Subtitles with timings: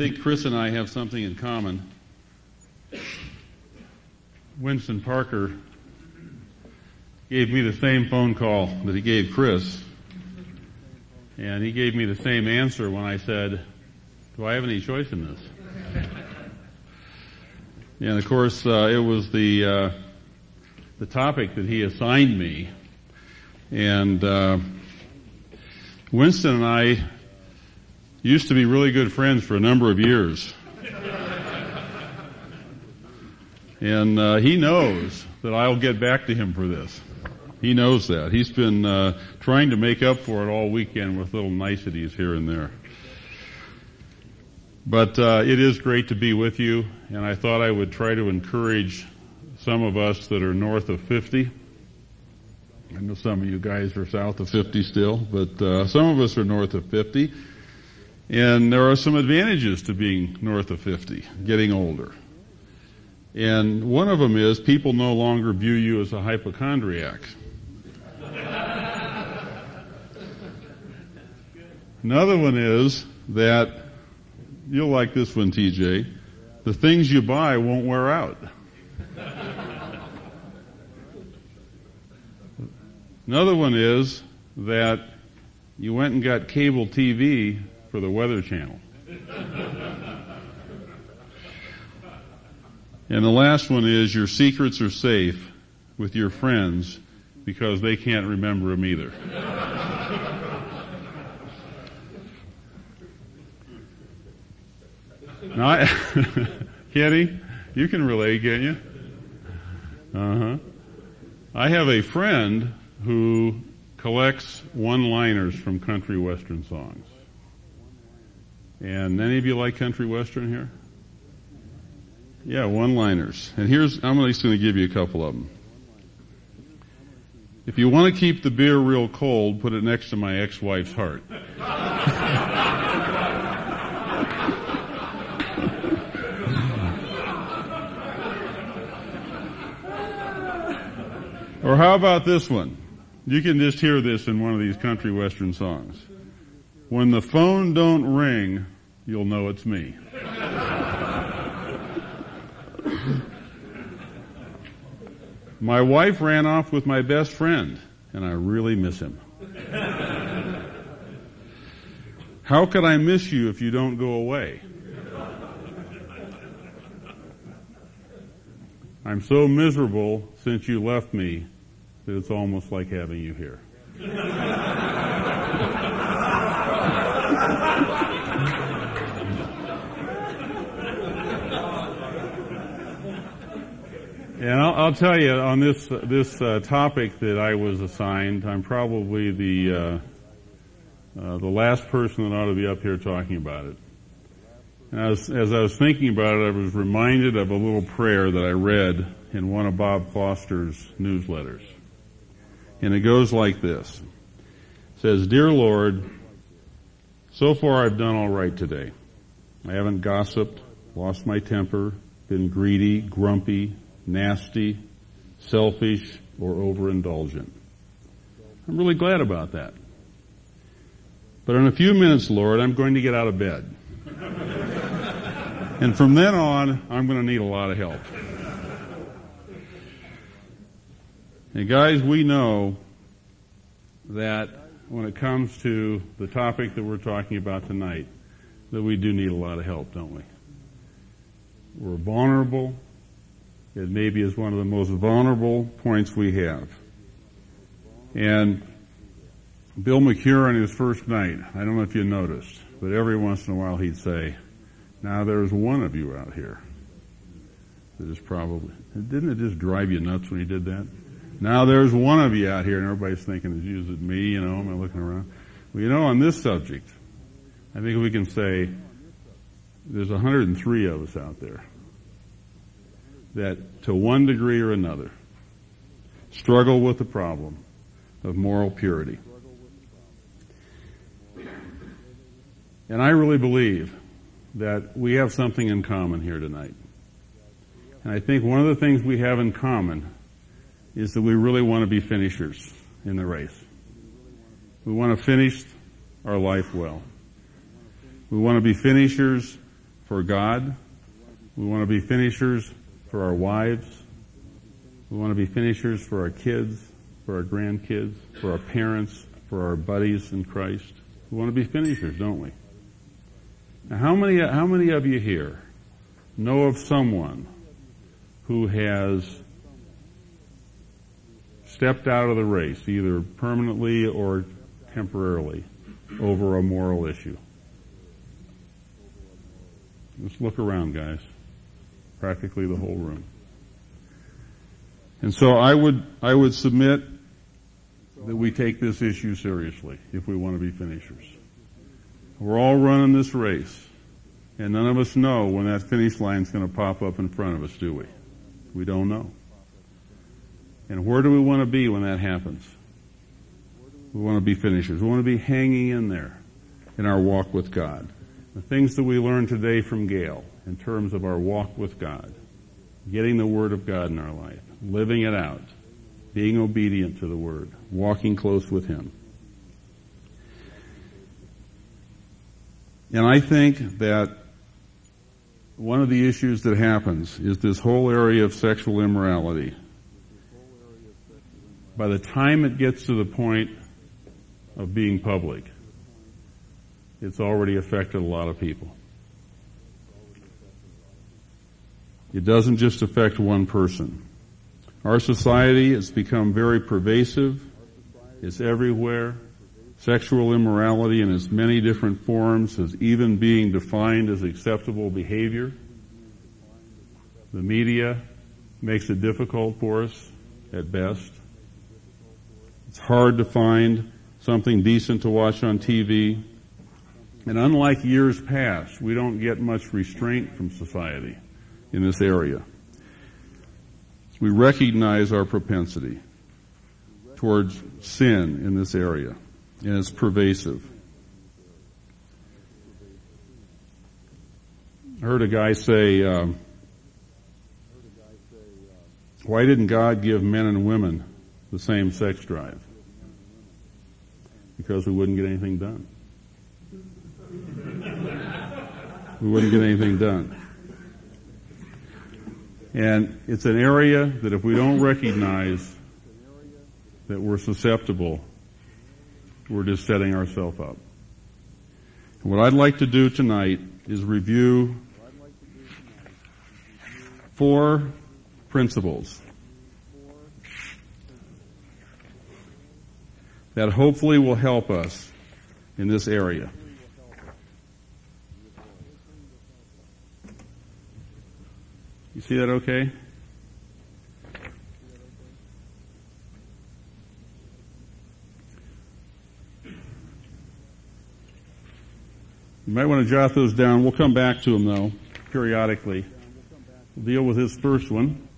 [0.00, 1.86] think Chris and I have something in common.
[4.58, 5.52] Winston Parker
[7.28, 9.84] gave me the same phone call that he gave Chris.
[11.36, 13.60] And he gave me the same answer when I said,
[14.38, 15.40] do I have any choice in this?
[18.00, 19.90] and of course, uh, it was the, uh,
[20.98, 22.70] the topic that he assigned me.
[23.70, 24.60] And, uh,
[26.10, 27.04] Winston and I
[28.22, 30.52] used to be really good friends for a number of years.
[33.80, 37.00] and uh, he knows that I'll get back to him for this.
[37.60, 38.32] He knows that.
[38.32, 42.34] He's been uh, trying to make up for it all weekend with little niceties here
[42.34, 42.70] and there.
[44.86, 48.14] But uh, it is great to be with you, and I thought I would try
[48.14, 49.06] to encourage
[49.60, 51.50] some of us that are north of 50.
[52.96, 56.18] I know some of you guys are south of 50 still, but uh, some of
[56.18, 57.32] us are north of 50.
[58.30, 62.12] And there are some advantages to being north of 50, getting older.
[63.34, 67.22] And one of them is people no longer view you as a hypochondriac.
[72.04, 73.82] Another one is that
[74.70, 76.06] you'll like this one, TJ.
[76.62, 78.38] The things you buy won't wear out.
[83.26, 84.22] Another one is
[84.56, 85.00] that
[85.80, 87.60] you went and got cable TV
[87.90, 88.78] for the Weather Channel.
[93.08, 95.50] and the last one is your secrets are safe
[95.98, 97.00] with your friends
[97.44, 99.12] because they can't remember them either.
[105.56, 105.90] now, I,
[106.94, 107.40] Kenny,
[107.74, 108.76] you can relate, can you?
[110.14, 110.56] Uh huh.
[111.54, 112.72] I have a friend
[113.04, 113.60] who
[113.96, 117.06] collects one-liners from country western songs.
[118.80, 120.70] And any of you like country western here?
[122.44, 123.52] Yeah, one-liners.
[123.58, 125.50] And here's, I'm least going to give you a couple of them.
[127.66, 130.92] If you want to keep the beer real cold, put it next to my ex-wife's
[130.92, 131.22] heart.
[141.62, 142.78] or how about this one?
[143.26, 146.02] You can just hear this in one of these country western songs.
[146.90, 148.66] When the phone don't ring,
[149.06, 149.94] you'll know it's me.
[155.60, 157.80] my wife ran off with my best friend,
[158.12, 159.20] and I really miss him.
[162.42, 164.60] How could I miss you if you don't go away?
[169.04, 171.46] I'm so miserable since you left me
[172.06, 173.60] that it's almost like having you here.
[184.40, 188.62] And I'll, I'll, tell you on this this uh, topic that I was assigned, I'm
[188.62, 193.66] probably the uh, uh, the last person that ought to be up here talking about
[193.66, 193.76] it.
[194.92, 198.42] As, as I was thinking about it, I was reminded of a little prayer that
[198.42, 201.62] I read in one of Bob Foster's newsletters,
[202.80, 206.02] and it goes like this: it "says Dear Lord,
[207.32, 208.92] so far I've done all right today.
[209.68, 210.62] I haven't gossiped,
[210.94, 211.92] lost my temper,
[212.26, 213.76] been greedy, grumpy,
[214.12, 214.78] nasty,
[215.38, 217.50] selfish, or overindulgent.
[218.68, 219.74] I'm really glad about that.
[221.44, 223.74] But in a few minutes, Lord, I'm going to get out of bed.
[225.80, 228.00] and from then on, I'm going to need a lot of help.
[231.52, 232.76] And guys, we know
[234.10, 234.50] that
[234.88, 238.06] when it comes to the topic that we're talking about tonight,
[238.70, 240.22] that we do need a lot of help, don't we?
[241.76, 242.74] We're vulnerable.
[243.74, 246.68] It maybe is one of the most vulnerable points we have.
[248.14, 248.66] And
[249.80, 253.46] Bill McCure on his first night, I don't know if you noticed, but every once
[253.46, 254.34] in a while he'd say,
[255.02, 256.60] now there's one of you out here
[257.98, 260.86] that is probably, didn't it just drive you nuts when he did that?
[261.40, 264.58] Now there's one of you out here and everybody's thinking, is it me, you know,
[264.58, 265.30] am I looking around?
[265.72, 266.88] Well, you know, on this subject,
[267.74, 268.68] I think we can say
[269.86, 271.64] there's 103 of us out there
[273.34, 275.10] that to one degree or another
[276.30, 277.58] struggle with the problem
[278.24, 279.18] of moral purity.
[282.88, 283.96] And I really believe
[284.56, 286.74] that we have something in common here tonight.
[288.02, 290.12] And I think one of the things we have in common
[290.96, 292.72] is that we really want to be finishers
[293.04, 293.56] in the race.
[294.84, 295.64] We want to finish
[296.24, 297.00] our life well.
[298.30, 299.56] We want to be finishers
[300.06, 300.74] for God.
[301.56, 302.72] We want to be finishers
[303.10, 303.86] for our wives.
[305.10, 306.80] We want to be finishers for our kids,
[307.26, 310.92] for our grandkids, for our parents, for our buddies in Christ.
[311.30, 312.52] We want to be finishers, don't we?
[313.88, 315.60] Now, how many, how many of you here
[316.36, 317.46] know of someone
[318.46, 319.40] who has
[321.66, 324.44] stepped out of the race, either permanently or
[324.94, 325.64] temporarily,
[326.20, 327.36] over a moral issue?
[330.22, 331.20] Let's look around, guys.
[332.20, 333.24] Practically the whole room.
[335.22, 337.02] And so I would, I would submit
[338.26, 341.24] that we take this issue seriously if we want to be finishers.
[342.38, 343.86] We're all running this race,
[344.58, 347.28] and none of us know when that finish line is going to pop up in
[347.28, 348.06] front of us, do we?
[348.74, 349.30] We don't know.
[350.88, 352.66] And where do we want to be when that happens?
[354.12, 355.00] We want to be finishers.
[355.00, 356.36] We want to be hanging in there
[356.98, 358.08] in our walk with God.
[358.54, 362.34] The things that we learned today from Gail in terms of our walk with God,
[363.10, 365.62] getting the Word of God in our life, living it out,
[366.34, 369.12] being obedient to the Word, walking close with Him.
[373.12, 374.36] And I think that
[375.76, 379.74] one of the issues that happens is this whole area of sexual immorality.
[381.96, 383.70] By the time it gets to the point
[384.76, 385.64] of being public,
[387.20, 388.94] it's already affected a lot of people.
[392.32, 394.26] It doesn't just affect one person.
[395.04, 397.62] Our society has become very pervasive.
[398.40, 399.36] It's everywhere.
[399.98, 405.72] Sexual immorality in its many different forms is even being defined as acceptable behavior.
[407.52, 408.20] The media
[408.80, 410.30] makes it difficult for us
[410.72, 411.32] at best.
[412.88, 416.42] It's hard to find something decent to watch on TV.
[417.46, 421.36] And unlike years past, we don't get much restraint from society
[421.92, 422.62] in this area.
[424.40, 426.20] We recognize our propensity
[427.36, 429.34] towards sin in this area
[429.82, 430.86] and it's pervasive.
[435.22, 436.58] I heard a guy say, um,
[439.44, 441.24] why didn't God give men and women
[441.72, 442.80] the same sex drive?
[444.76, 446.06] Because we wouldn't get anything done.
[449.40, 450.56] we wouldn't get anything done.
[452.92, 455.96] And it's an area that if we don't recognize
[457.28, 458.40] that we're susceptible
[459.70, 460.96] we're just setting ourselves up.
[462.42, 464.96] And what I'd like to do tonight is review
[467.54, 468.10] four
[468.68, 469.40] principles
[473.74, 475.30] that hopefully will help us
[475.96, 476.70] in this area.
[482.34, 483.10] You see that okay?
[492.86, 494.02] You might want to jot those down.
[494.02, 495.12] We'll come back to them though,
[495.50, 496.24] periodically.
[497.16, 498.48] We'll deal with his first one.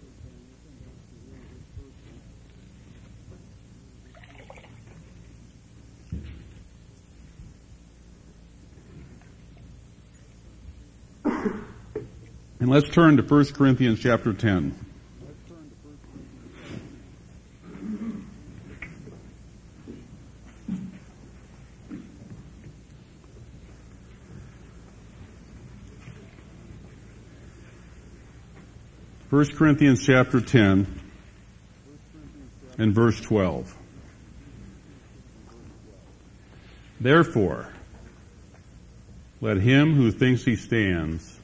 [12.72, 14.74] Let's turn to 1 Corinthians chapter 10.
[29.28, 31.00] 1 Corinthians chapter 10
[32.78, 33.76] and verse 12.
[36.98, 37.68] Therefore,
[39.42, 41.38] let him who thinks he stands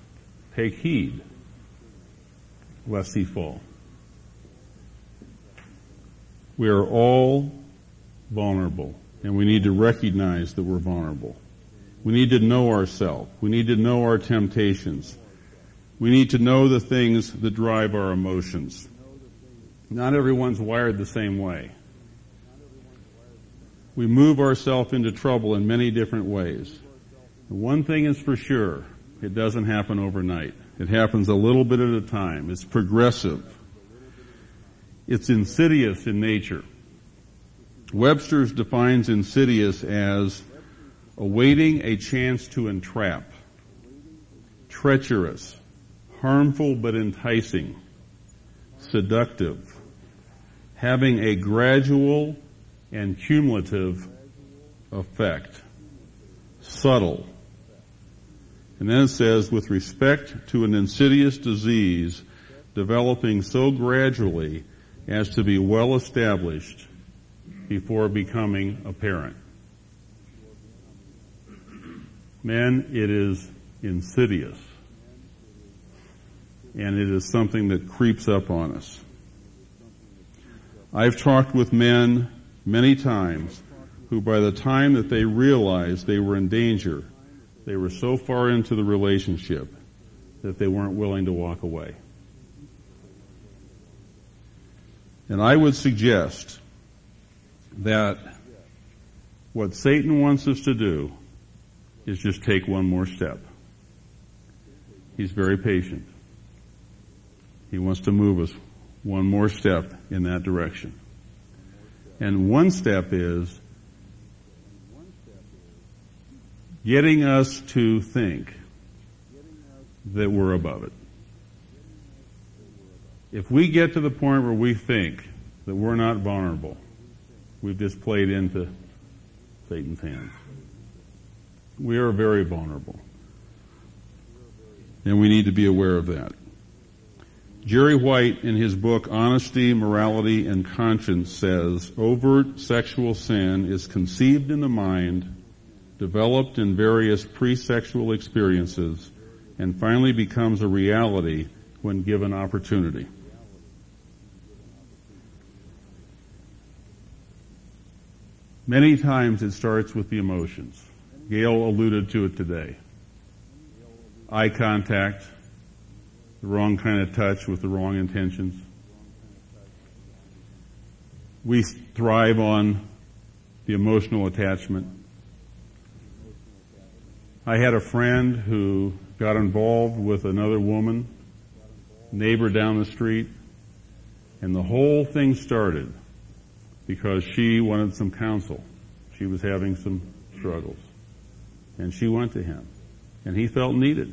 [0.58, 1.20] take heed
[2.88, 3.60] lest he fall.
[6.56, 7.52] We are all
[8.28, 11.36] vulnerable and we need to recognize that we're vulnerable.
[12.02, 13.30] We need to know ourselves.
[13.40, 15.16] We need to know our temptations.
[16.00, 18.88] We need to know the things that drive our emotions.
[19.90, 21.70] Not everyone's wired the same way.
[23.94, 26.76] We move ourselves into trouble in many different ways.
[27.48, 28.84] One thing is for sure,
[29.20, 30.54] it doesn't happen overnight.
[30.78, 32.50] It happens a little bit at a time.
[32.50, 33.58] It's progressive.
[35.06, 36.64] It's insidious in nature.
[37.92, 40.42] Webster's defines insidious as
[41.16, 43.32] awaiting a chance to entrap,
[44.68, 45.56] treacherous,
[46.20, 47.80] harmful but enticing,
[48.78, 49.74] seductive,
[50.74, 52.36] having a gradual
[52.92, 54.06] and cumulative
[54.92, 55.60] effect,
[56.60, 57.26] subtle,
[58.80, 62.22] And then it says, with respect to an insidious disease
[62.74, 64.64] developing so gradually
[65.08, 66.86] as to be well established
[67.68, 69.36] before becoming apparent.
[72.42, 73.50] Men, it is
[73.82, 74.58] insidious.
[76.74, 79.00] And it is something that creeps up on us.
[80.94, 82.30] I've talked with men
[82.64, 83.60] many times
[84.10, 87.04] who by the time that they realized they were in danger,
[87.68, 89.68] they were so far into the relationship
[90.40, 91.94] that they weren't willing to walk away.
[95.28, 96.60] And I would suggest
[97.80, 98.16] that
[99.52, 101.12] what Satan wants us to do
[102.06, 103.38] is just take one more step.
[105.18, 106.06] He's very patient.
[107.70, 108.56] He wants to move us
[109.02, 110.98] one more step in that direction.
[112.18, 113.60] And one step is
[116.84, 118.52] getting us to think
[120.14, 120.92] that we're above it.
[123.30, 125.28] If we get to the point where we think
[125.66, 126.76] that we're not vulnerable,
[127.60, 128.68] we've just played into
[129.68, 130.32] Satan's hands.
[131.78, 132.98] We are very vulnerable.
[135.04, 136.32] And we need to be aware of that.
[137.64, 144.50] Jerry White in his book Honesty, Morality, and Conscience says, overt sexual sin is conceived
[144.50, 145.37] in the mind,
[145.98, 149.10] developed in various pre-sexual experiences,
[149.58, 151.48] and finally becomes a reality
[151.82, 153.06] when given opportunity.
[158.66, 160.84] Many times it starts with the emotions.
[161.30, 162.76] Gail alluded to it today.
[164.30, 165.24] Eye contact,
[166.42, 168.54] the wrong kind of touch with the wrong intentions.
[171.44, 172.86] We thrive on
[173.64, 174.97] the emotional attachment.
[177.48, 181.08] I had a friend who got involved with another woman,
[182.12, 183.26] neighbor down the street,
[184.42, 185.90] and the whole thing started
[186.86, 188.62] because she wanted some counsel.
[189.16, 190.02] She was having some
[190.36, 190.76] struggles.
[191.78, 192.68] And she went to him.
[193.24, 194.12] And he felt needed.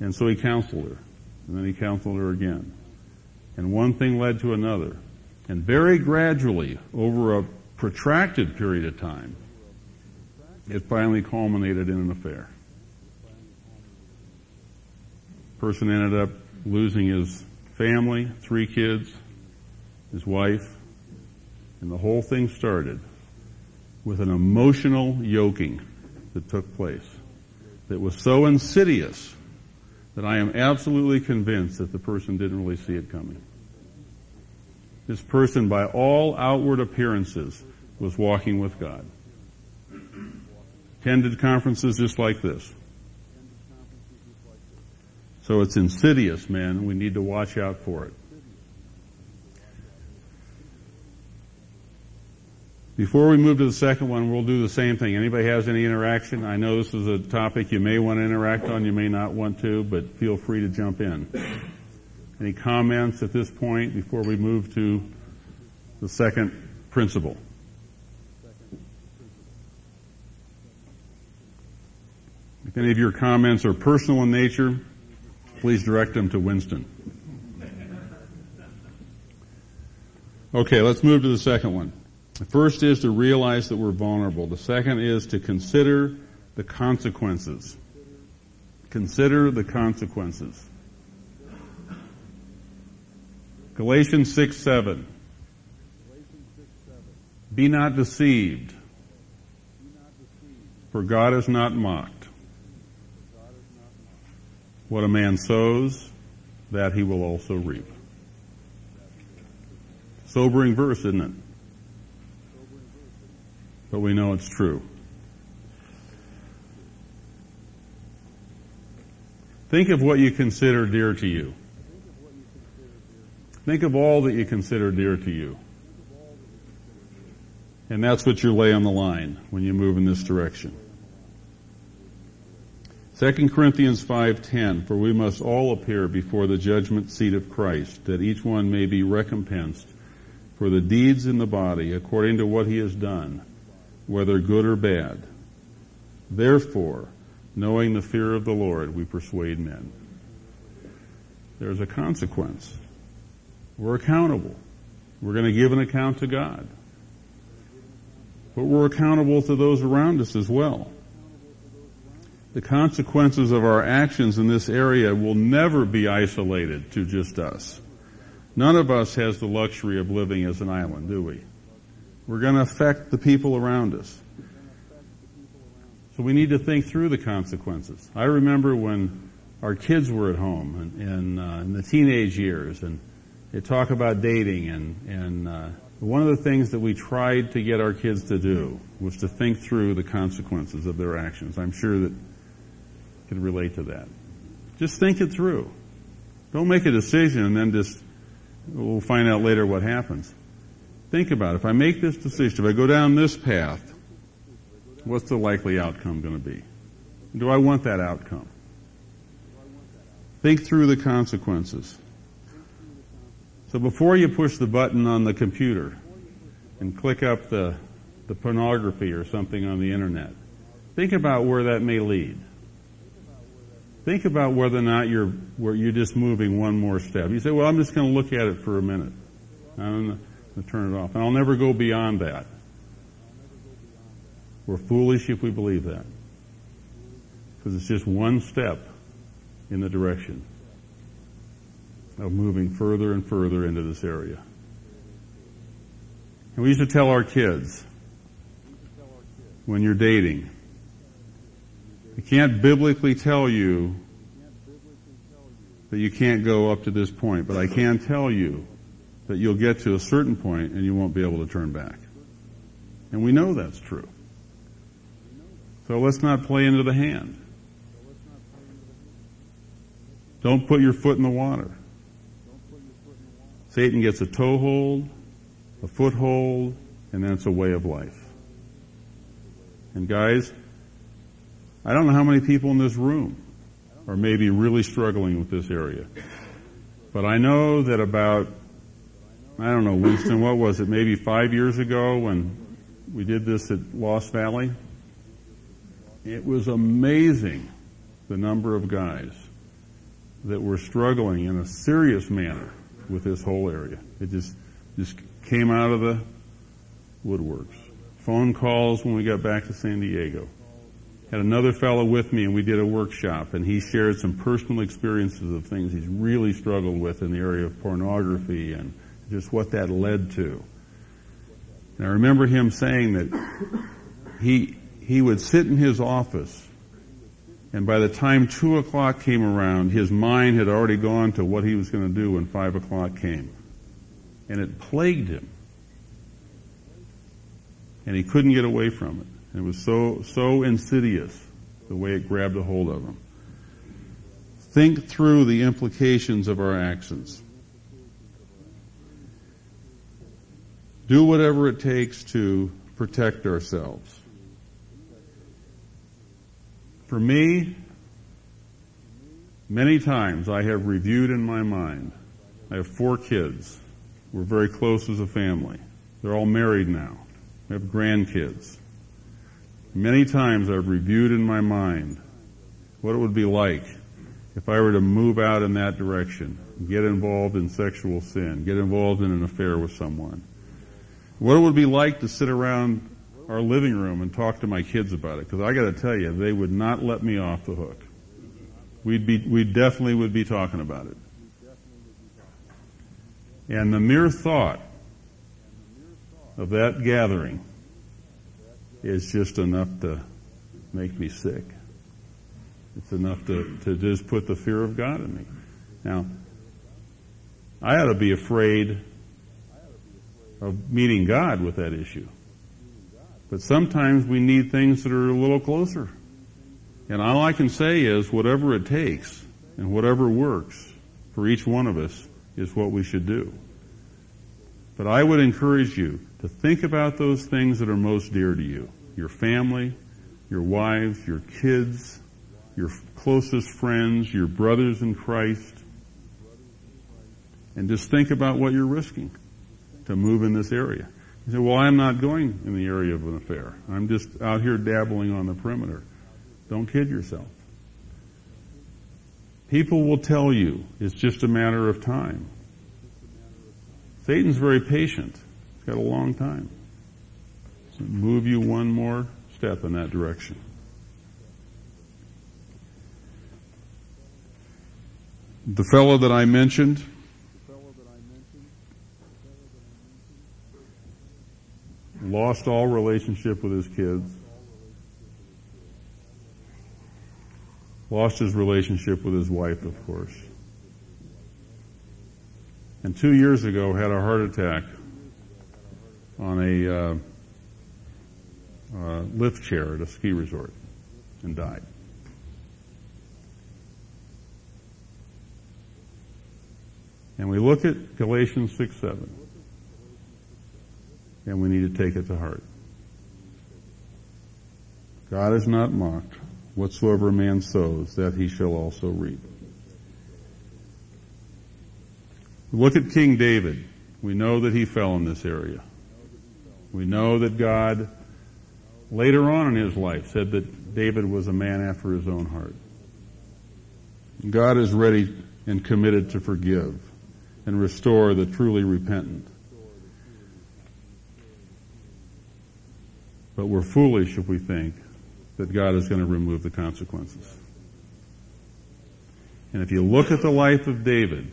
[0.00, 0.98] And so he counseled her.
[1.46, 2.72] And then he counseled her again.
[3.56, 4.96] And one thing led to another.
[5.48, 7.44] And very gradually, over a
[7.76, 9.36] protracted period of time,
[10.70, 12.48] it finally culminated in an affair.
[15.54, 16.30] The person ended up
[16.64, 17.44] losing his
[17.76, 19.10] family, three kids,
[20.12, 20.76] his wife,
[21.80, 23.00] and the whole thing started
[24.04, 25.80] with an emotional yoking
[26.34, 27.08] that took place
[27.88, 29.34] that was so insidious
[30.14, 33.40] that I am absolutely convinced that the person didn't really see it coming.
[35.06, 37.62] This person, by all outward appearances,
[37.98, 39.04] was walking with God.
[41.00, 42.72] Attended conferences just like this.
[45.42, 46.84] So it's insidious, man.
[46.84, 48.12] We need to watch out for it.
[52.96, 55.16] Before we move to the second one, we'll do the same thing.
[55.16, 56.44] Anybody has any interaction?
[56.44, 59.32] I know this is a topic you may want to interact on, you may not
[59.32, 61.26] want to, but feel free to jump in.
[62.38, 65.02] Any comments at this point before we move to
[66.02, 66.52] the second
[66.90, 67.38] principle?
[72.70, 74.78] If any of your comments are personal in nature,
[75.58, 76.84] please direct them to Winston.
[80.54, 81.92] Okay, let's move to the second one.
[82.34, 84.46] The first is to realize that we're vulnerable.
[84.46, 86.16] The second is to consider
[86.54, 87.76] the consequences.
[88.90, 90.64] Consider the consequences.
[93.74, 95.06] Galatians 6, 7.
[97.52, 98.72] Be not deceived,
[100.92, 102.19] for God is not mocked.
[104.90, 106.10] What a man sows,
[106.70, 107.90] that he will also reap.
[110.26, 111.32] Sobering verse, isn't it?
[113.90, 114.82] but we know it's true.
[119.68, 121.54] Think of what you consider dear to you.
[123.64, 125.58] Think of all that you consider dear to you.
[127.88, 130.76] And that's what you lay on the line when you move in this direction.
[133.20, 138.22] 2 Corinthians 5:10 For we must all appear before the judgment seat of Christ that
[138.22, 139.86] each one may be recompensed
[140.56, 143.42] for the deeds in the body according to what he has done
[144.06, 145.22] whether good or bad.
[146.30, 147.08] Therefore,
[147.54, 149.92] knowing the fear of the Lord, we persuade men.
[151.58, 152.74] There's a consequence.
[153.76, 154.56] We're accountable.
[155.20, 156.66] We're going to give an account to God.
[158.56, 160.90] But we're accountable to those around us as well.
[162.52, 167.80] The consequences of our actions in this area will never be isolated to just us.
[168.56, 171.40] None of us has the luxury of living as an island, do we?
[172.26, 174.18] We're going to affect the people around us.
[176.16, 178.10] So we need to think through the consequences.
[178.14, 179.30] I remember when
[179.62, 182.98] our kids were at home uh, in the teenage years and
[183.52, 185.68] they talk about dating and, and uh,
[186.00, 189.28] one of the things that we tried to get our kids to do was to
[189.28, 191.58] think through the consequences of their actions.
[191.58, 192.12] I'm sure that
[193.30, 194.08] can relate to that.
[194.80, 195.70] Just think it through.
[196.52, 197.96] Don't make a decision and then just,
[198.66, 200.34] we'll find out later what happens.
[201.12, 201.58] Think about it.
[201.58, 203.94] If I make this decision, if I go down this path,
[205.04, 206.64] what's the likely outcome going to be?
[207.36, 208.48] Do I want that outcome?
[210.42, 211.96] Think through the consequences.
[213.68, 215.96] So before you push the button on the computer
[216.80, 217.76] and click up the,
[218.26, 220.32] the pornography or something on the internet,
[220.96, 222.36] think about where that may lead.
[224.04, 225.26] Think about whether or not you're
[225.56, 227.30] where you're just moving one more step.
[227.30, 229.12] You say, "Well, I'm just going to look at it for a minute.
[229.76, 230.20] I'm going
[230.56, 232.46] to turn it off, and I'll never go beyond that."
[234.66, 236.04] We're foolish if we believe that,
[237.58, 238.78] because it's just one step
[239.70, 240.42] in the direction
[242.18, 244.38] of moving further and further into this area.
[246.54, 247.84] And we used to tell our kids
[249.66, 250.50] when you're dating
[252.16, 253.96] I can't biblically tell you
[255.90, 258.66] that you can't go up to this point, but I can tell you
[259.26, 261.98] that you'll get to a certain point and you won't be able to turn back.
[263.12, 264.08] And we know that's true.
[265.88, 267.36] So let's not play into the hand.
[270.42, 271.70] Don't put your foot in the water.
[273.70, 275.08] Satan gets a toehold,
[275.82, 276.74] a foothold,
[277.12, 278.18] and then it's a way of life.
[279.94, 280.52] And guys,
[281.84, 283.36] I don't know how many people in this room
[284.06, 286.06] are maybe really struggling with this area.
[287.12, 288.48] But I know that about,
[289.58, 292.76] I don't know, Winston, what was it, maybe five years ago when
[293.12, 294.72] we did this at Lost Valley?
[296.24, 297.68] It was amazing
[298.28, 299.32] the number of guys
[300.44, 302.72] that were struggling in a serious manner
[303.08, 303.98] with this whole area.
[304.20, 304.54] It just,
[304.98, 306.20] just came out of the
[307.26, 307.76] woodworks.
[308.18, 310.46] Phone calls when we got back to San Diego
[311.30, 314.82] had another fellow with me and we did a workshop and he shared some personal
[314.82, 318.92] experiences of things he's really struggled with in the area of pornography and
[319.30, 320.62] just what that led to.
[321.98, 323.86] And I remember him saying that
[324.40, 326.66] he, he would sit in his office
[327.72, 331.62] and by the time two o'clock came around, his mind had already gone to what
[331.62, 333.54] he was going to do when five o'clock came.
[334.48, 335.48] And it plagued him.
[338.06, 339.39] And he couldn't get away from it.
[339.54, 341.38] It was so, so insidious
[341.88, 343.18] the way it grabbed a hold of them.
[344.58, 347.42] Think through the implications of our actions.
[351.08, 354.20] Do whatever it takes to protect ourselves.
[357.08, 357.74] For me,
[359.68, 362.12] many times I have reviewed in my mind.
[362.70, 363.80] I have four kids.
[364.32, 365.80] We're very close as a family.
[366.22, 367.18] They're all married now.
[367.68, 368.76] We have grandkids.
[369.94, 372.20] Many times I've reviewed in my mind
[373.00, 373.84] what it would be like
[374.56, 378.76] if I were to move out in that direction, get involved in sexual sin, get
[378.76, 380.42] involved in an affair with someone.
[381.38, 383.08] What it would be like to sit around
[383.48, 386.32] our living room and talk to my kids about it, because I gotta tell you,
[386.32, 388.02] they would not let me off the hook.
[389.02, 391.16] We'd be, we definitely would be talking about it.
[393.68, 394.80] And the mere thought
[396.58, 397.64] of that gathering
[399.02, 400.20] is just enough to
[400.92, 401.64] make me sick.
[402.96, 405.44] It's enough to, to just put the fear of God in me.
[406.04, 406.26] Now,
[407.82, 408.98] I ought to be afraid
[410.60, 412.28] of meeting God with that issue.
[413.48, 416.08] But sometimes we need things that are a little closer.
[417.08, 419.42] And all I can say is whatever it takes
[419.76, 420.92] and whatever works
[421.34, 423.52] for each one of us is what we should do.
[424.96, 428.62] But I would encourage you to think about those things that are most dear to
[428.62, 428.88] you.
[429.16, 429.94] Your family,
[430.48, 432.20] your wives, your kids,
[432.76, 435.74] your closest friends, your brothers in Christ.
[437.76, 439.30] And just think about what you're risking
[440.06, 441.08] to move in this area.
[441.46, 443.74] You say, well, I'm not going in the area of an affair.
[443.88, 446.02] I'm just out here dabbling on the perimeter.
[446.68, 447.46] Don't kid yourself.
[449.68, 452.48] People will tell you it's just a matter of time.
[454.24, 455.36] Satan's very patient
[455.90, 456.70] got a long time.
[457.98, 459.26] So move you one more
[459.56, 460.56] step in that direction.
[465.66, 467.04] The fellow that I mentioned,
[472.22, 474.32] lost all relationship with his kids,
[478.10, 480.36] lost his relationship with his wife, of course,
[483.02, 484.84] and two years ago had a heart attack
[486.40, 487.14] on a uh,
[488.96, 490.72] uh, lift chair at a ski resort
[491.42, 491.82] and died.
[497.38, 499.36] And we look at Galatians 6 7.
[501.46, 502.62] And we need to take it to heart.
[505.30, 506.34] God is not mocked.
[506.74, 509.40] Whatsoever a man sows, that he shall also reap.
[512.72, 513.84] Look at King David.
[514.22, 515.80] We know that he fell in this area.
[516.92, 518.08] We know that God,
[519.10, 522.74] later on in his life, said that David was a man after his own heart.
[524.48, 525.34] God is ready
[525.66, 527.00] and committed to forgive
[527.66, 529.46] and restore the truly repentant.
[533.54, 534.94] But we're foolish if we think
[535.58, 537.56] that God is going to remove the consequences.
[539.72, 541.52] And if you look at the life of David,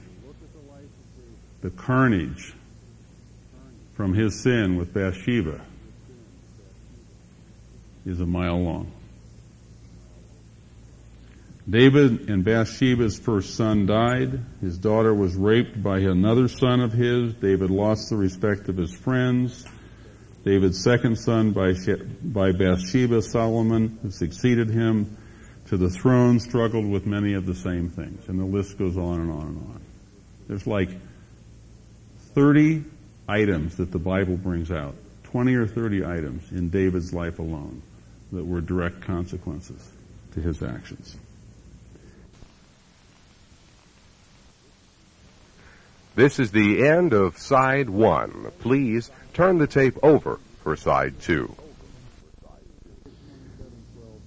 [1.62, 2.54] the carnage
[3.97, 5.60] from his sin with Bathsheba
[8.05, 8.91] is a mile long.
[11.67, 14.39] David and Bathsheba's first son died.
[14.62, 17.33] His daughter was raped by another son of his.
[17.33, 19.65] David lost the respect of his friends.
[20.45, 21.73] David's second son by,
[22.23, 25.17] by Bathsheba, Solomon, who succeeded him
[25.69, 28.29] to the throne, struggled with many of the same things.
[28.29, 29.81] And the list goes on and on and on.
[30.47, 30.91] There's like
[32.36, 32.86] 30
[33.27, 37.81] items that the Bible brings out, 20 or 30 items in David's life alone
[38.31, 39.91] that were direct consequences
[40.33, 41.15] to his actions.
[46.15, 48.51] This is the end of side one.
[48.59, 51.53] Please turn the tape over for side two.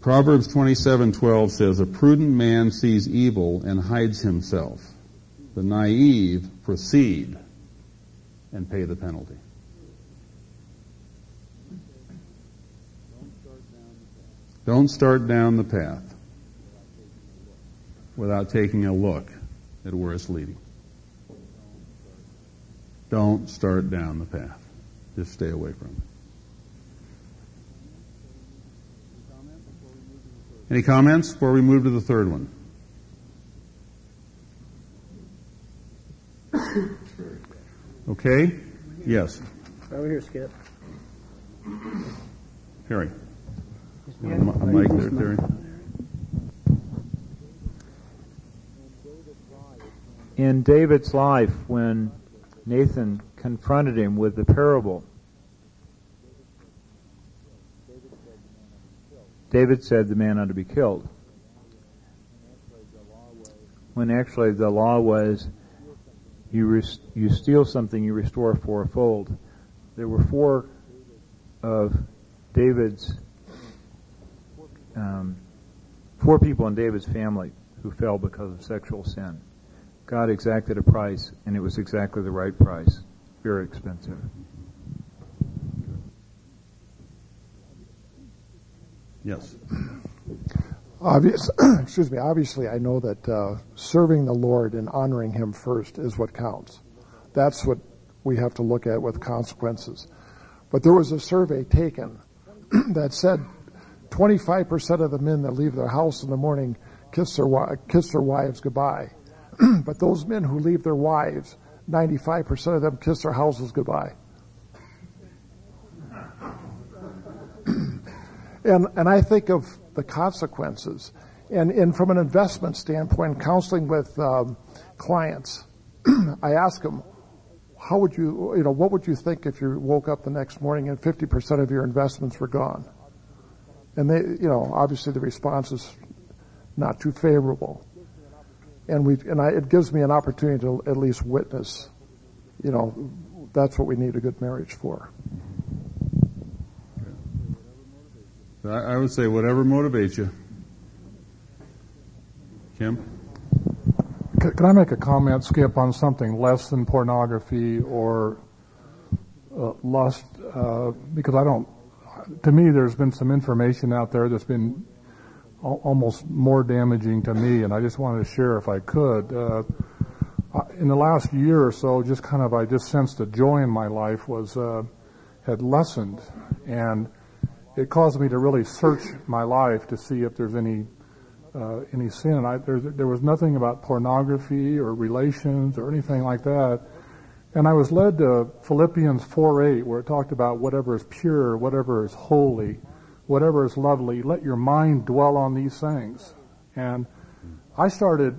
[0.00, 4.80] Proverbs 27:12 says, "A prudent man sees evil and hides himself.
[5.54, 7.36] The naive proceed
[8.52, 9.36] and pay the penalty."
[14.66, 16.14] Don't start down the path
[18.16, 19.32] without taking a look
[19.84, 20.58] at where it's leading.
[23.08, 24.58] Don't start down the path.
[25.16, 25.94] Just stay away from it.
[30.70, 32.48] Any comments before we move to the third one?
[38.10, 38.52] Okay?
[39.06, 39.40] Yes.
[39.92, 40.50] Over here, Skip.
[42.88, 43.08] Harry.
[44.24, 45.36] A mic there, Terry.
[50.36, 52.10] In David's life, when
[52.66, 55.04] Nathan confronted him with the parable.
[59.50, 61.08] David said the man ought to be killed.
[63.94, 65.48] When actually the law was
[66.52, 69.36] you, res- you steal something, you restore fourfold.
[69.96, 70.68] There were four
[71.62, 71.96] of
[72.54, 73.14] David's,
[74.96, 75.36] um,
[76.22, 79.40] four people in David's family who fell because of sexual sin.
[80.06, 83.00] God exacted a price, and it was exactly the right price.
[83.42, 84.18] Very expensive.
[89.24, 89.54] Yes.
[91.02, 91.48] Obvious,
[91.80, 92.18] excuse me.
[92.18, 96.80] Obviously, I know that uh, serving the Lord and honoring Him first is what counts.
[97.32, 97.78] That's what
[98.22, 100.08] we have to look at with consequences.
[100.70, 102.20] But there was a survey taken
[102.92, 103.40] that said
[104.10, 106.76] 25% of the men that leave their house in the morning
[107.12, 109.10] kiss their kiss their wives goodbye.
[109.86, 111.56] but those men who leave their wives,
[111.88, 114.12] 95% of them kiss their houses goodbye.
[118.64, 121.12] and, and I think of the consequences.
[121.50, 124.56] And, and from an investment standpoint, counseling with um,
[124.96, 125.64] clients,
[126.42, 127.02] I ask them,
[127.78, 130.60] how would you, you know, what would you think if you woke up the next
[130.60, 132.88] morning and 50% of your investments were gone?
[133.96, 135.96] And they, you know, obviously the response is
[136.76, 137.84] not too favorable
[138.90, 141.88] and we and I, it gives me an opportunity to at least witness.
[142.62, 145.12] You know, that's what we need a good marriage for.
[148.64, 150.30] I would say whatever motivates you.
[152.78, 153.18] Kim?
[154.38, 158.38] Can I make a comment, Skip, on something less than pornography or
[159.56, 160.24] uh, lust?
[160.54, 161.68] Uh, because I don't,
[162.42, 164.84] to me, there's been some information out there that's been
[165.62, 169.32] almost more damaging to me, and I just wanted to share if I could.
[169.32, 169.62] Uh,
[170.78, 173.70] in the last year or so, just kind of, I just sensed the joy in
[173.70, 174.82] my life was uh,
[175.46, 176.20] had lessened,
[176.66, 177.08] and
[177.76, 180.86] it caused me to really search my life to see if there's any
[181.54, 182.44] uh, any sin.
[182.44, 186.80] I, there, there was nothing about pornography or relations or anything like that.
[187.54, 192.04] And I was led to Philippians 4:8, where it talked about whatever is pure, whatever
[192.04, 192.78] is holy,
[193.26, 194.22] whatever is lovely.
[194.22, 196.34] Let your mind dwell on these things.
[196.76, 197.06] And
[197.76, 198.38] I started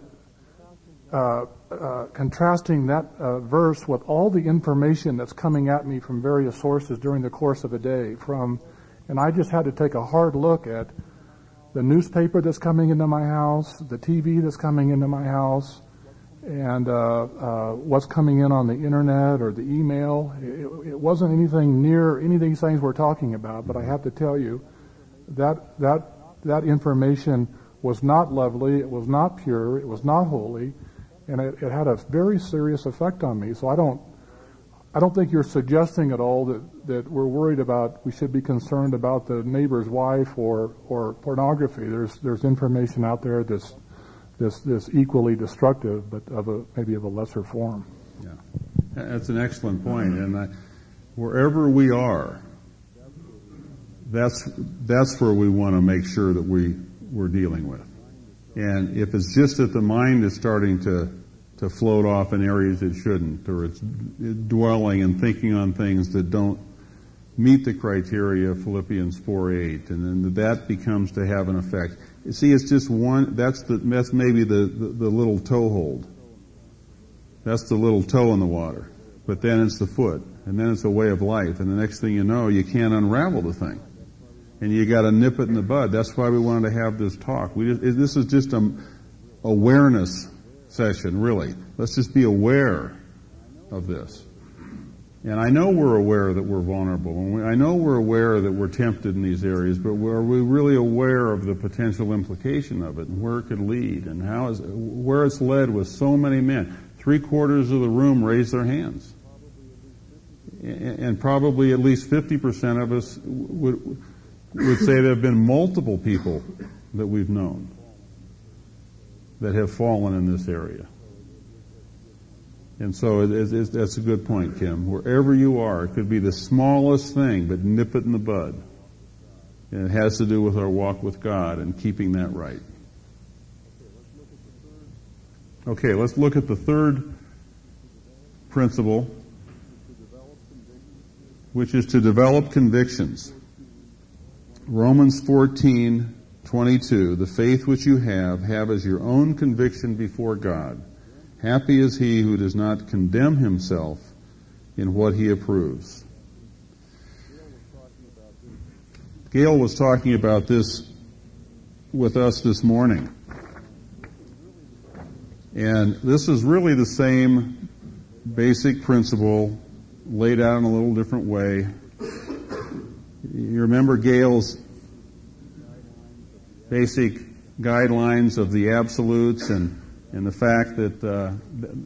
[1.11, 6.21] uh, uh, contrasting that uh, verse with all the information that's coming at me from
[6.21, 8.15] various sources during the course of a day.
[8.15, 8.61] From,
[9.07, 10.89] and I just had to take a hard look at
[11.73, 15.81] the newspaper that's coming into my house, the TV that's coming into my house,
[16.43, 20.33] and uh, uh, what's coming in on the internet or the email.
[20.41, 24.01] It, it, wasn't anything near any of these things we're talking about, but I have
[24.03, 24.65] to tell you
[25.29, 26.01] that that
[26.43, 27.47] that information
[27.81, 30.73] was not lovely, it was not pure, it was not holy,
[31.27, 33.53] and it, it had a very serious effect on me.
[33.53, 34.01] So I don't
[34.93, 38.41] I don't think you're suggesting at all that, that we're worried about, we should be
[38.41, 41.87] concerned about the neighbor's wife or, or pornography.
[41.87, 43.73] There's, there's information out there that's,
[44.37, 47.85] that's, that's equally destructive, but of a, maybe of a lesser form.
[48.21, 48.31] Yeah.
[48.93, 50.09] That's an excellent point.
[50.09, 50.47] And I,
[51.15, 52.41] wherever we are,
[54.07, 54.49] that's,
[54.81, 56.75] that's where we want to make sure that we,
[57.11, 57.87] we're dealing with.
[58.55, 61.20] And if it's just that the mind is starting to
[61.61, 66.31] to float off in areas it shouldn't, or it's dwelling and thinking on things that
[66.31, 66.59] don't
[67.37, 71.97] meet the criteria of Philippians 4:8, and then that becomes to have an effect.
[72.31, 73.35] See, it's just one.
[73.35, 76.07] That's the that's maybe the, the, the little toehold.
[77.43, 78.89] That's the little toe in the water,
[79.27, 81.99] but then it's the foot, and then it's a way of life, and the next
[82.01, 83.79] thing you know, you can't unravel the thing,
[84.61, 85.91] and you got to nip it in the bud.
[85.91, 87.55] That's why we wanted to have this talk.
[87.55, 88.71] We just, this is just a
[89.43, 90.27] awareness
[90.71, 91.53] session, really.
[91.77, 92.97] Let's just be aware
[93.71, 94.25] of this.
[95.23, 98.51] And I know we're aware that we're vulnerable, and we, I know we're aware that
[98.51, 102.97] we're tempted in these areas, but are we really aware of the potential implication of
[102.97, 106.41] it and where it could lead and how is where it's led with so many
[106.41, 106.75] men?
[106.97, 109.13] Three quarters of the room raised their hands,
[110.63, 114.01] and probably at least fifty percent of us would
[114.55, 116.43] would say there have been multiple people
[116.95, 117.69] that we've known
[119.41, 120.87] that have fallen in this area.
[122.79, 124.89] And so it, it, it, that's a good point, Kim.
[124.89, 128.61] Wherever you are, it could be the smallest thing, but nip it in the bud.
[129.71, 132.59] And it has to do with our walk with God and keeping that right.
[135.67, 137.13] Okay, let's look at the third
[138.49, 139.09] principle,
[141.53, 143.31] which is to develop convictions.
[144.67, 150.83] Romans 14, 22, the faith which you have, have as your own conviction before God.
[151.41, 153.99] Happy is he who does not condemn himself
[154.77, 156.03] in what he approves.
[159.31, 160.91] Gail was talking about this
[161.93, 163.13] with us this morning.
[165.55, 167.69] And this is really the same
[168.35, 169.57] basic principle
[170.05, 171.67] laid out in a little different way.
[173.33, 174.60] You remember Gail's
[176.71, 177.19] basic
[177.59, 179.77] guidelines of the absolutes and
[180.13, 181.33] and the fact that uh,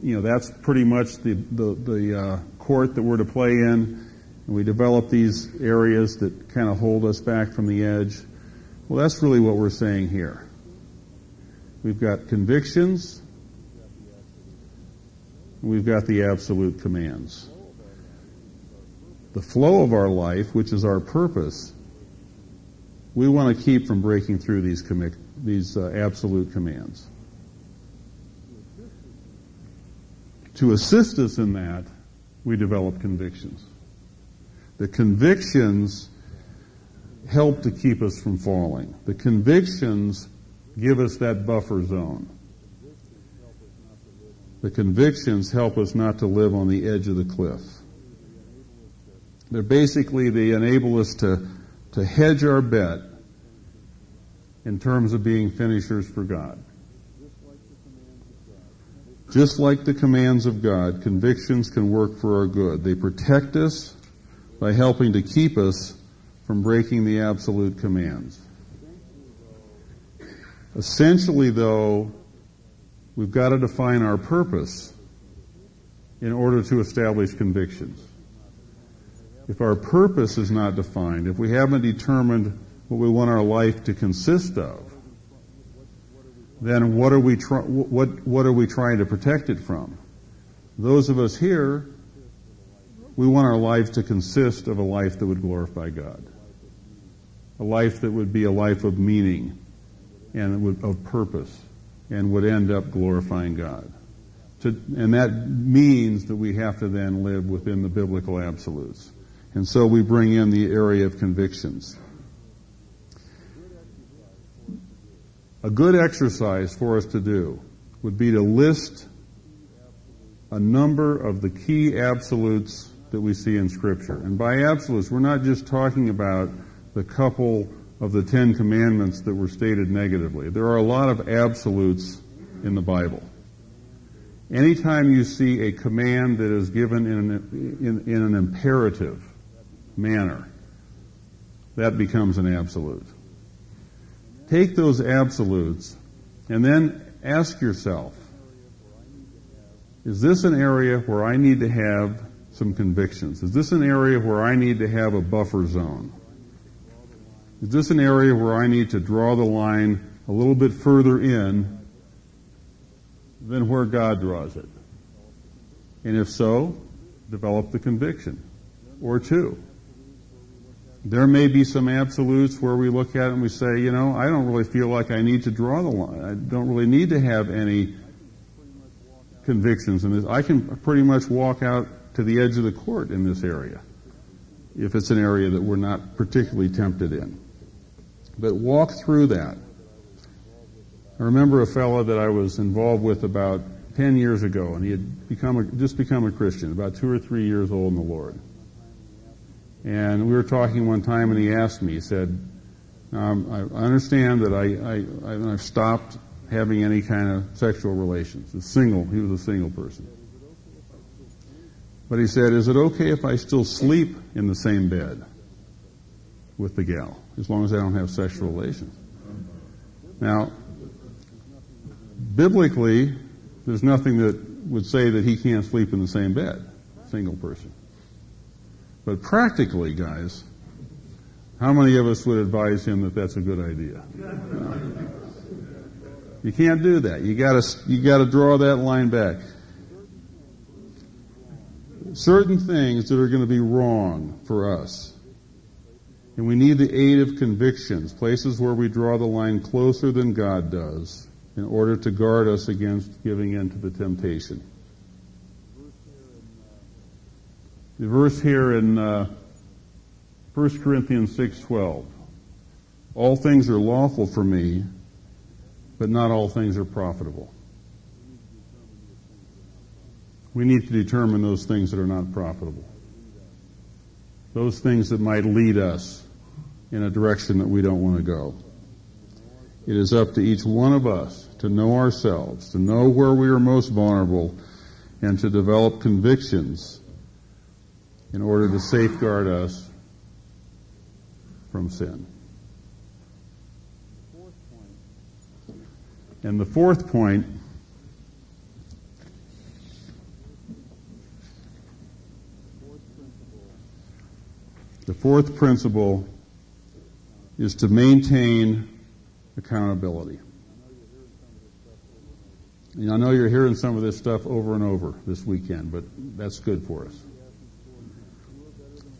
[0.00, 4.08] you know that's pretty much the the, the uh, court that we're to play in,
[4.46, 8.16] and we develop these areas that kind of hold us back from the edge.
[8.88, 10.48] Well, that's really what we're saying here.
[11.82, 13.20] We've got convictions.
[15.62, 17.48] We've got the absolute commands.
[19.32, 21.72] The flow of our life, which is our purpose,
[23.16, 27.08] we want to keep from breaking through these, commi- these uh, absolute commands.
[30.56, 31.86] To assist us in that,
[32.44, 33.64] we develop convictions.
[34.76, 36.10] The convictions
[37.28, 38.94] help to keep us from falling.
[39.06, 40.28] The convictions
[40.78, 42.28] give us that buffer zone.
[44.60, 47.62] The convictions help us not to live on the edge of the cliff.
[49.50, 51.48] They're basically, they enable us to
[51.96, 52.98] to hedge our bet
[54.66, 56.62] in terms of being finishers for God.
[59.32, 62.84] Just like the commands of God, convictions can work for our good.
[62.84, 63.94] They protect us
[64.60, 65.96] by helping to keep us
[66.46, 68.38] from breaking the absolute commands.
[70.76, 72.12] Essentially, though,
[73.16, 74.92] we've got to define our purpose
[76.20, 78.06] in order to establish convictions
[79.48, 83.84] if our purpose is not defined, if we haven't determined what we want our life
[83.84, 84.92] to consist of,
[86.60, 89.98] then what are we what what are we trying to protect it from?
[90.78, 91.86] Those of us here,
[93.14, 96.24] we want our life to consist of a life that would glorify God,
[97.60, 99.58] a life that would be a life of meaning
[100.34, 101.56] and of purpose,
[102.10, 103.92] and would end up glorifying God.
[104.60, 109.10] To, and that means that we have to then live within the biblical absolutes.
[109.56, 111.96] And so we bring in the area of convictions.
[115.62, 117.62] A good exercise for us to do
[118.02, 119.08] would be to list
[120.50, 124.18] a number of the key absolutes that we see in Scripture.
[124.18, 126.50] And by absolutes, we're not just talking about
[126.92, 127.66] the couple
[127.98, 130.50] of the Ten Commandments that were stated negatively.
[130.50, 132.20] There are a lot of absolutes
[132.62, 133.22] in the Bible.
[134.52, 139.25] Anytime you see a command that is given in an, in, in an imperative
[139.96, 140.48] manner,
[141.76, 143.06] that becomes an absolute.
[144.48, 145.96] Take those absolutes
[146.48, 148.14] and then ask yourself,
[150.04, 153.42] is this an area where I need to have some convictions?
[153.42, 156.12] Is this an area where I need to have a buffer zone?
[157.60, 161.20] Is this an area where I need to draw the line a little bit further
[161.20, 161.80] in
[163.40, 164.68] than where God draws it?
[166.04, 166.76] And if so,
[167.30, 168.42] develop the conviction.
[169.02, 169.62] Or two.
[171.08, 174.16] There may be some absolutes where we look at it and we say, you know,
[174.16, 176.24] I don't really feel like I need to draw the line.
[176.24, 177.94] I don't really need to have any
[179.44, 180.24] convictions in this.
[180.24, 183.80] I can pretty much walk out to the edge of the court in this area
[184.76, 187.40] if it's an area that we're not particularly tempted in.
[188.36, 189.56] But walk through that.
[191.20, 193.62] I remember a fellow that I was involved with about
[193.94, 197.20] 10 years ago, and he had become a, just become a Christian, about two or
[197.20, 198.38] three years old in the Lord.
[199.86, 202.38] And we were talking one time, and he asked me, he said,
[203.12, 206.18] um, I understand that I, I, I've stopped
[206.50, 208.54] having any kind of sexual relations.
[208.54, 210.06] A single, he was a single person.
[212.10, 215.24] But he said, is it okay if I still sleep in the same bed
[216.58, 217.16] with the gal?
[217.38, 218.94] as long as I don't have sexual relations.
[220.20, 220.52] Now,
[222.34, 223.14] biblically,
[223.66, 226.64] there's nothing that would say that he can't sleep in the same bed,
[227.10, 227.72] single person.
[229.06, 230.44] But practically, guys,
[231.58, 234.02] how many of us would advise him that that's a good idea?
[236.42, 237.22] You can't do that.
[237.22, 239.38] You gotta, you gotta draw that line back.
[242.12, 245.16] Certain things that are going to be wrong for us
[246.36, 250.34] and we need the aid of convictions, places where we draw the line closer than
[250.34, 254.62] God does, in order to guard us against giving in to the temptation.
[257.98, 259.26] The verse here in uh,
[260.52, 262.04] 1 Corinthians 6:12.
[263.14, 264.84] All things are lawful for me,
[265.98, 267.50] but not all things are profitable.
[270.52, 272.84] We need to determine those things that are not profitable.
[274.52, 276.22] Those things that might lead us
[276.92, 278.54] in a direction that we don't want to go.
[279.86, 283.48] It is up to each one of us to know ourselves, to know where we
[283.48, 284.54] are most vulnerable,
[285.22, 286.95] and to develop convictions
[288.32, 289.88] in order to safeguard us
[291.72, 292.26] from sin.
[296.42, 297.44] And the fourth point
[305.06, 306.28] the fourth principle
[307.58, 308.88] is to maintain
[309.56, 310.40] accountability.
[312.94, 316.04] And I know you're hearing some of this stuff over and over this weekend, but
[316.36, 317.25] that's good for us.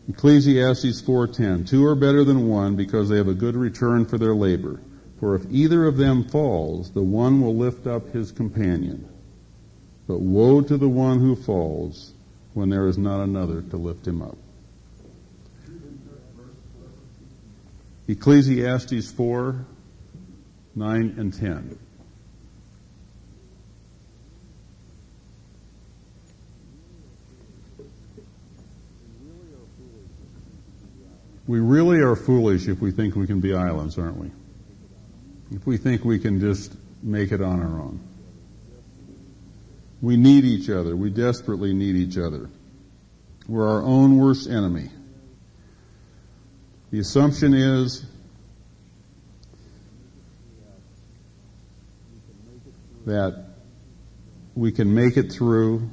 [0.09, 4.35] Ecclesiastes 4:10 Two are better than one because they have a good return for their
[4.35, 4.79] labor.
[5.19, 9.05] For if either of them falls, the one will lift up his companion.
[10.07, 12.13] But woe to the one who falls
[12.53, 14.37] when there is not another to lift him up.
[18.07, 19.65] Ecclesiastes 4,
[20.75, 21.77] 9, and 10.
[31.47, 34.31] We really are foolish if we think we can be islands, aren't we?
[35.51, 38.01] If we think we can just make it on our own.
[40.01, 40.95] We need each other.
[40.95, 42.49] We desperately need each other.
[43.47, 44.89] We're our own worst enemy.
[46.91, 48.05] The assumption is
[53.05, 53.45] that
[54.53, 55.89] we can make it through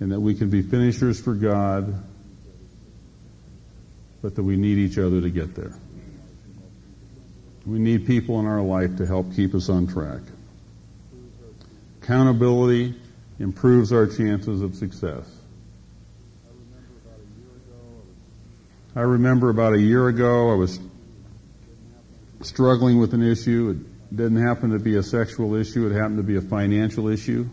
[0.00, 2.02] and that we can be finishers for God,
[4.22, 5.74] but that we need each other to get there.
[7.66, 10.20] We need people in our life to help keep us on track.
[12.02, 12.94] Accountability
[13.38, 15.24] improves our chances of success.
[18.96, 20.80] I remember about a year ago I was
[22.42, 23.76] struggling with an issue.
[23.78, 25.86] It didn't happen to be a sexual issue.
[25.86, 27.48] It happened to be a financial issue.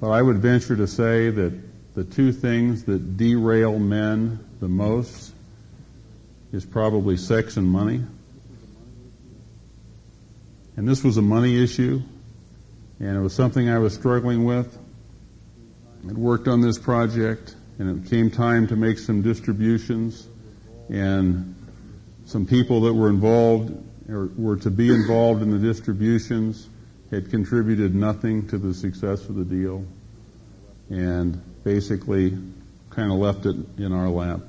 [0.00, 5.32] But I would venture to say that the two things that derail men the most
[6.52, 8.02] is probably sex and money.
[10.76, 12.00] And this was a money issue,
[13.00, 14.78] and it was something I was struggling with.
[16.08, 20.26] I worked on this project, and it came time to make some distributions,
[20.88, 21.54] and
[22.24, 23.76] some people that were involved
[24.08, 26.68] or were to be involved in the distributions
[27.10, 29.84] had contributed nothing to the success of the deal,
[30.88, 32.36] and basically
[32.90, 34.40] kind of left it in our lap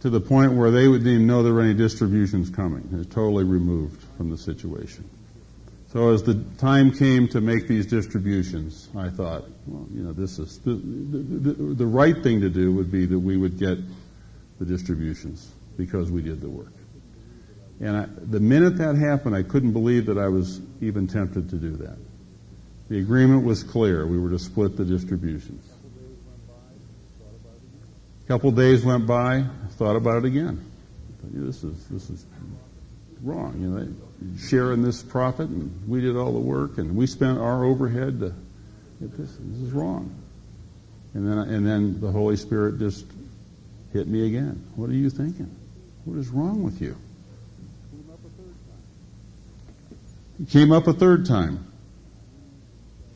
[0.00, 2.86] to the point where they wouldn't even know there were any distributions coming.
[2.90, 5.08] They're totally removed from the situation.
[5.94, 10.38] So as the time came to make these distributions, I thought, well, you know, this
[10.38, 13.78] is the, the, the, the right thing to do would be that we would get
[14.58, 16.72] the distributions because we did the work.
[17.80, 21.56] And I, the minute that happened, I couldn't believe that I was even tempted to
[21.56, 21.96] do that.
[22.94, 24.06] The agreement was clear.
[24.06, 25.68] We were to split the distributions.
[28.24, 29.46] A couple days went by.
[29.70, 30.64] Thought about it again.
[31.24, 32.24] This is this is
[33.20, 33.56] wrong.
[33.58, 37.64] You know, sharing this profit, and we did all the work, and we spent our
[37.64, 38.20] overhead.
[38.20, 38.32] To,
[39.00, 40.14] this, this is wrong.
[41.14, 43.06] And then and then the Holy Spirit just
[43.92, 44.64] hit me again.
[44.76, 45.52] What are you thinking?
[46.04, 46.96] What is wrong with you?
[50.38, 51.72] He came up a third time.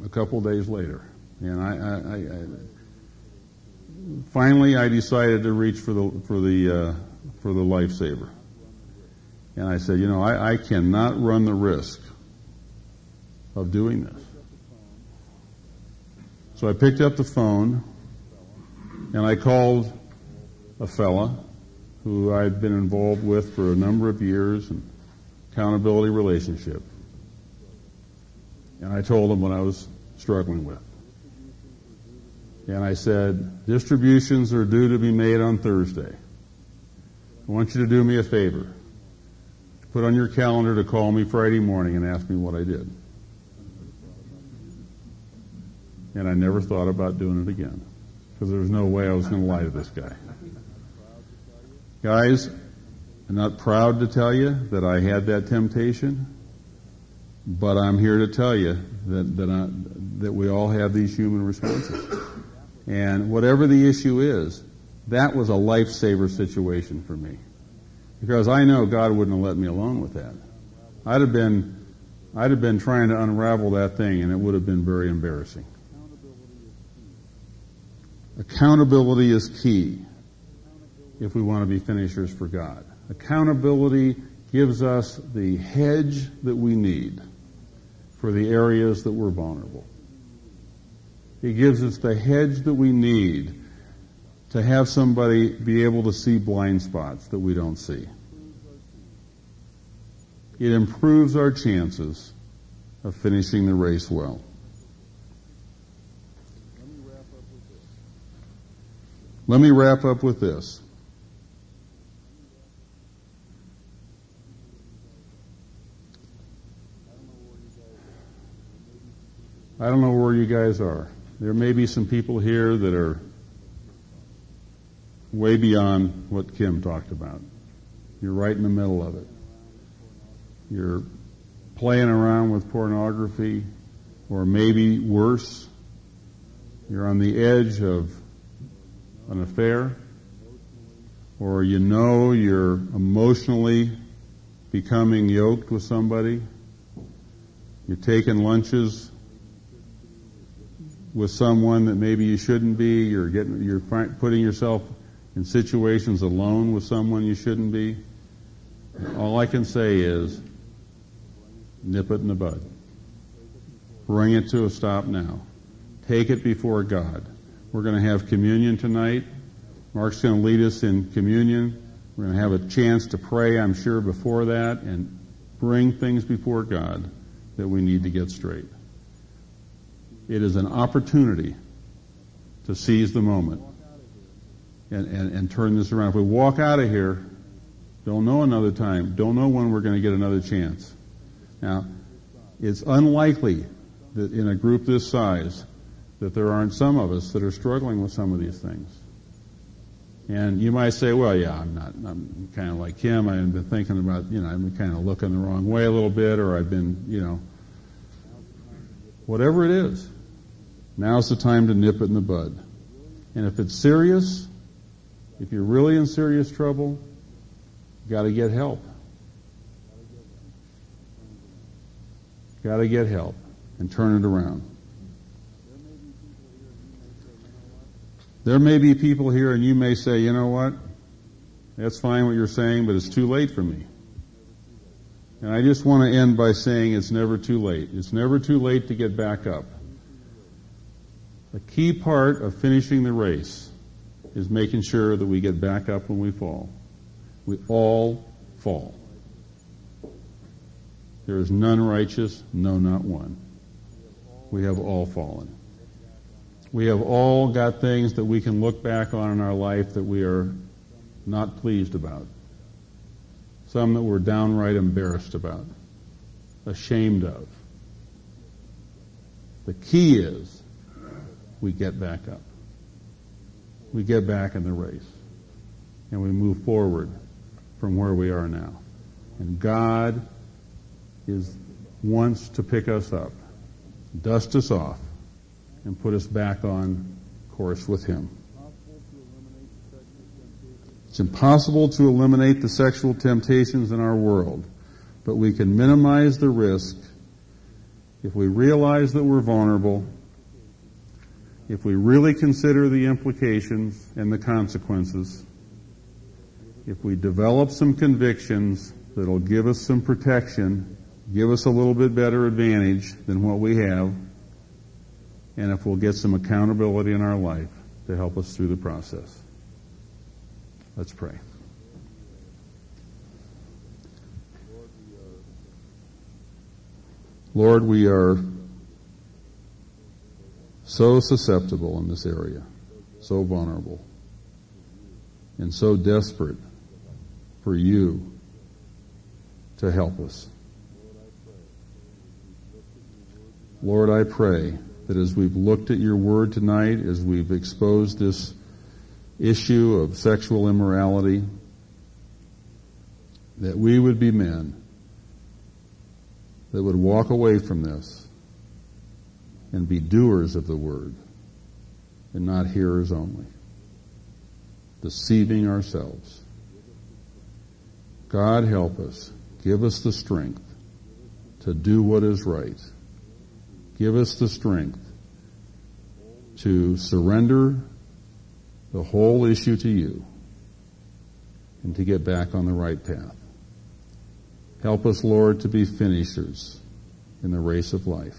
[0.05, 1.03] A couple days later,
[1.41, 2.47] and I, I, I
[4.33, 6.95] finally, I decided to reach for the for the uh,
[7.41, 8.31] for the lifesaver,
[9.57, 12.01] and I said, you know, I, I cannot run the risk
[13.57, 14.23] of doing this.
[16.55, 17.85] So I picked up the phone
[19.15, 19.93] and I called
[20.81, 21.45] a fella
[22.05, 24.83] who I'd been involved with for a number of years and
[25.53, 26.83] accountability relationship.
[28.81, 30.79] And I told him what I was struggling with
[32.69, 36.13] and I said, distributions are due to be made on Thursday.
[36.13, 38.67] I want you to do me a favor.
[39.95, 42.91] Put on your calendar to call me Friday morning and ask me what I did.
[46.15, 47.81] And I never thought about doing it again
[48.35, 50.15] because there was no way I was going to lie to this guy.
[52.03, 52.49] Guys,
[53.29, 56.27] I'm not proud to tell you that I had that temptation,
[57.49, 59.69] but I'm here to tell you that, that, I,
[60.19, 62.23] that we all have these human responses.
[62.87, 64.63] And whatever the issue is,
[65.07, 67.39] that was a lifesaver situation for me.
[68.21, 70.35] Because I know God wouldn't have let me alone with that.
[71.07, 71.87] I'd have been,
[72.37, 75.65] I'd have been trying to unravel that thing and it would have been very embarrassing.
[78.39, 80.05] Accountability is key
[81.19, 82.85] if we want to be finishers for God.
[83.09, 84.17] Accountability
[84.53, 87.23] gives us the hedge that we need
[88.21, 89.87] for the areas that we're vulnerable.
[91.41, 93.55] He gives us the hedge that we need
[94.51, 98.09] to have somebody be able to see blind spots that we don't see.
[100.59, 102.33] It improves our chances
[103.05, 104.41] of finishing the race well.
[109.47, 110.81] Let me wrap up with this.
[119.81, 121.07] I don't know where you guys are.
[121.39, 123.21] There may be some people here that are
[125.33, 127.41] way beyond what Kim talked about.
[128.21, 129.29] You're right in the middle of it.
[130.69, 131.05] You're
[131.77, 133.63] playing around with pornography,
[134.29, 135.69] or maybe worse,
[136.91, 138.11] you're on the edge of
[139.31, 139.95] an affair,
[141.39, 143.97] or you know you're emotionally
[144.73, 146.43] becoming yoked with somebody.
[147.87, 149.08] You're taking lunches
[151.19, 153.05] with someone that maybe you shouldn't be.
[153.05, 154.83] You're getting, you're putting yourself
[155.35, 157.97] in situations alone with someone you shouldn't be.
[159.17, 160.41] All I can say is,
[161.83, 162.63] nip it in the bud.
[164.07, 165.41] Bring it to a stop now.
[166.07, 167.29] Take it before God.
[167.73, 169.25] We're going to have communion tonight.
[169.93, 171.97] Mark's going to lead us in communion.
[172.17, 175.19] We're going to have a chance to pray, I'm sure, before that and
[175.59, 177.11] bring things before God
[177.57, 178.67] that we need to get straight.
[180.29, 181.57] It is an opportunity
[182.67, 183.63] to seize the moment
[184.91, 186.11] and, and, and turn this around.
[186.11, 187.25] If we walk out of here
[188.09, 189.17] Don't know another time.
[189.17, 190.95] Don't know when we're going to get another chance.
[191.61, 191.85] Now,
[192.59, 193.67] it's unlikely
[194.15, 195.63] that in a group this size
[196.21, 198.89] that there aren't some of us that are struggling with some of these things.
[200.27, 203.29] And you might say, well, yeah, I'm not, I'm kind of like him.
[203.29, 206.09] I've been thinking about, you know, been kind of looking the wrong way a little
[206.09, 207.41] bit, or I've been, you know,
[209.27, 210.09] whatever it is.
[210.99, 212.59] Now's the time to nip it in the bud.
[213.37, 214.49] And if it's serious,
[215.39, 216.99] if you're really in serious trouble,
[218.05, 218.83] you gotta get help.
[222.65, 223.37] Gotta get help
[223.79, 224.69] and turn it around.
[228.45, 230.73] There may be people here and you may say, you know what?
[231.77, 233.87] That's fine what you're saying, but it's too late for me.
[235.43, 237.91] And I just want to end by saying it's never too late.
[237.93, 239.65] It's never too late to get back up.
[241.55, 243.71] A key part of finishing the race
[244.35, 246.69] is making sure that we get back up when we fall.
[247.47, 248.25] We all
[248.59, 248.95] fall.
[251.27, 253.37] There is none righteous, no, not one.
[254.51, 255.55] We have all fallen.
[256.73, 260.03] We have all got things that we can look back on in our life that
[260.03, 260.53] we are
[261.25, 262.27] not pleased about.
[263.69, 265.65] Some that we're downright embarrassed about,
[266.67, 267.47] ashamed of.
[269.67, 270.58] The key is
[271.61, 272.41] we get back up.
[273.93, 275.07] We get back in the race.
[276.11, 277.11] And we move forward
[277.81, 278.73] from where we are now.
[279.39, 280.27] And God
[281.27, 281.55] is
[282.03, 283.33] wants to pick us up,
[284.21, 284.99] dust us off,
[285.85, 287.17] and put us back on
[287.53, 288.31] course with Him.
[291.09, 294.65] It's impossible to eliminate the sexual temptations in our world,
[295.25, 296.97] but we can minimize the risk
[298.23, 300.05] if we realize that we're vulnerable,
[301.69, 305.45] if we really consider the implications and the consequences,
[306.87, 310.97] if we develop some convictions that'll give us some protection,
[311.33, 314.15] give us a little bit better advantage than what we have,
[315.59, 317.69] and if we'll get some accountability in our life
[318.07, 319.39] to help us through the process.
[320.97, 321.39] Let's pray.
[327.55, 328.39] Lord, we are
[330.89, 332.63] so susceptible in this area,
[333.21, 334.03] so vulnerable,
[335.59, 336.57] and so desperate
[337.63, 338.33] for you
[339.77, 340.49] to help us.
[343.83, 344.79] Lord, I pray
[345.09, 348.55] that as we've looked at your word tonight, as we've exposed this
[349.39, 351.45] issue of sexual immorality,
[353.59, 354.83] that we would be men
[356.73, 358.28] that would walk away from this
[359.73, 361.15] and be doers of the word
[362.33, 363.47] and not hearers only,
[365.03, 366.43] deceiving ourselves.
[368.29, 369.33] God help us.
[369.63, 370.63] Give us the strength
[371.61, 372.79] to do what is right
[373.99, 375.01] Give us the strength
[376.59, 377.81] to surrender
[378.93, 380.25] the whole issue to you
[381.83, 383.35] and to get back on the right path.
[384.83, 386.81] Help us, Lord, to be finishers
[387.43, 388.39] in the race of life.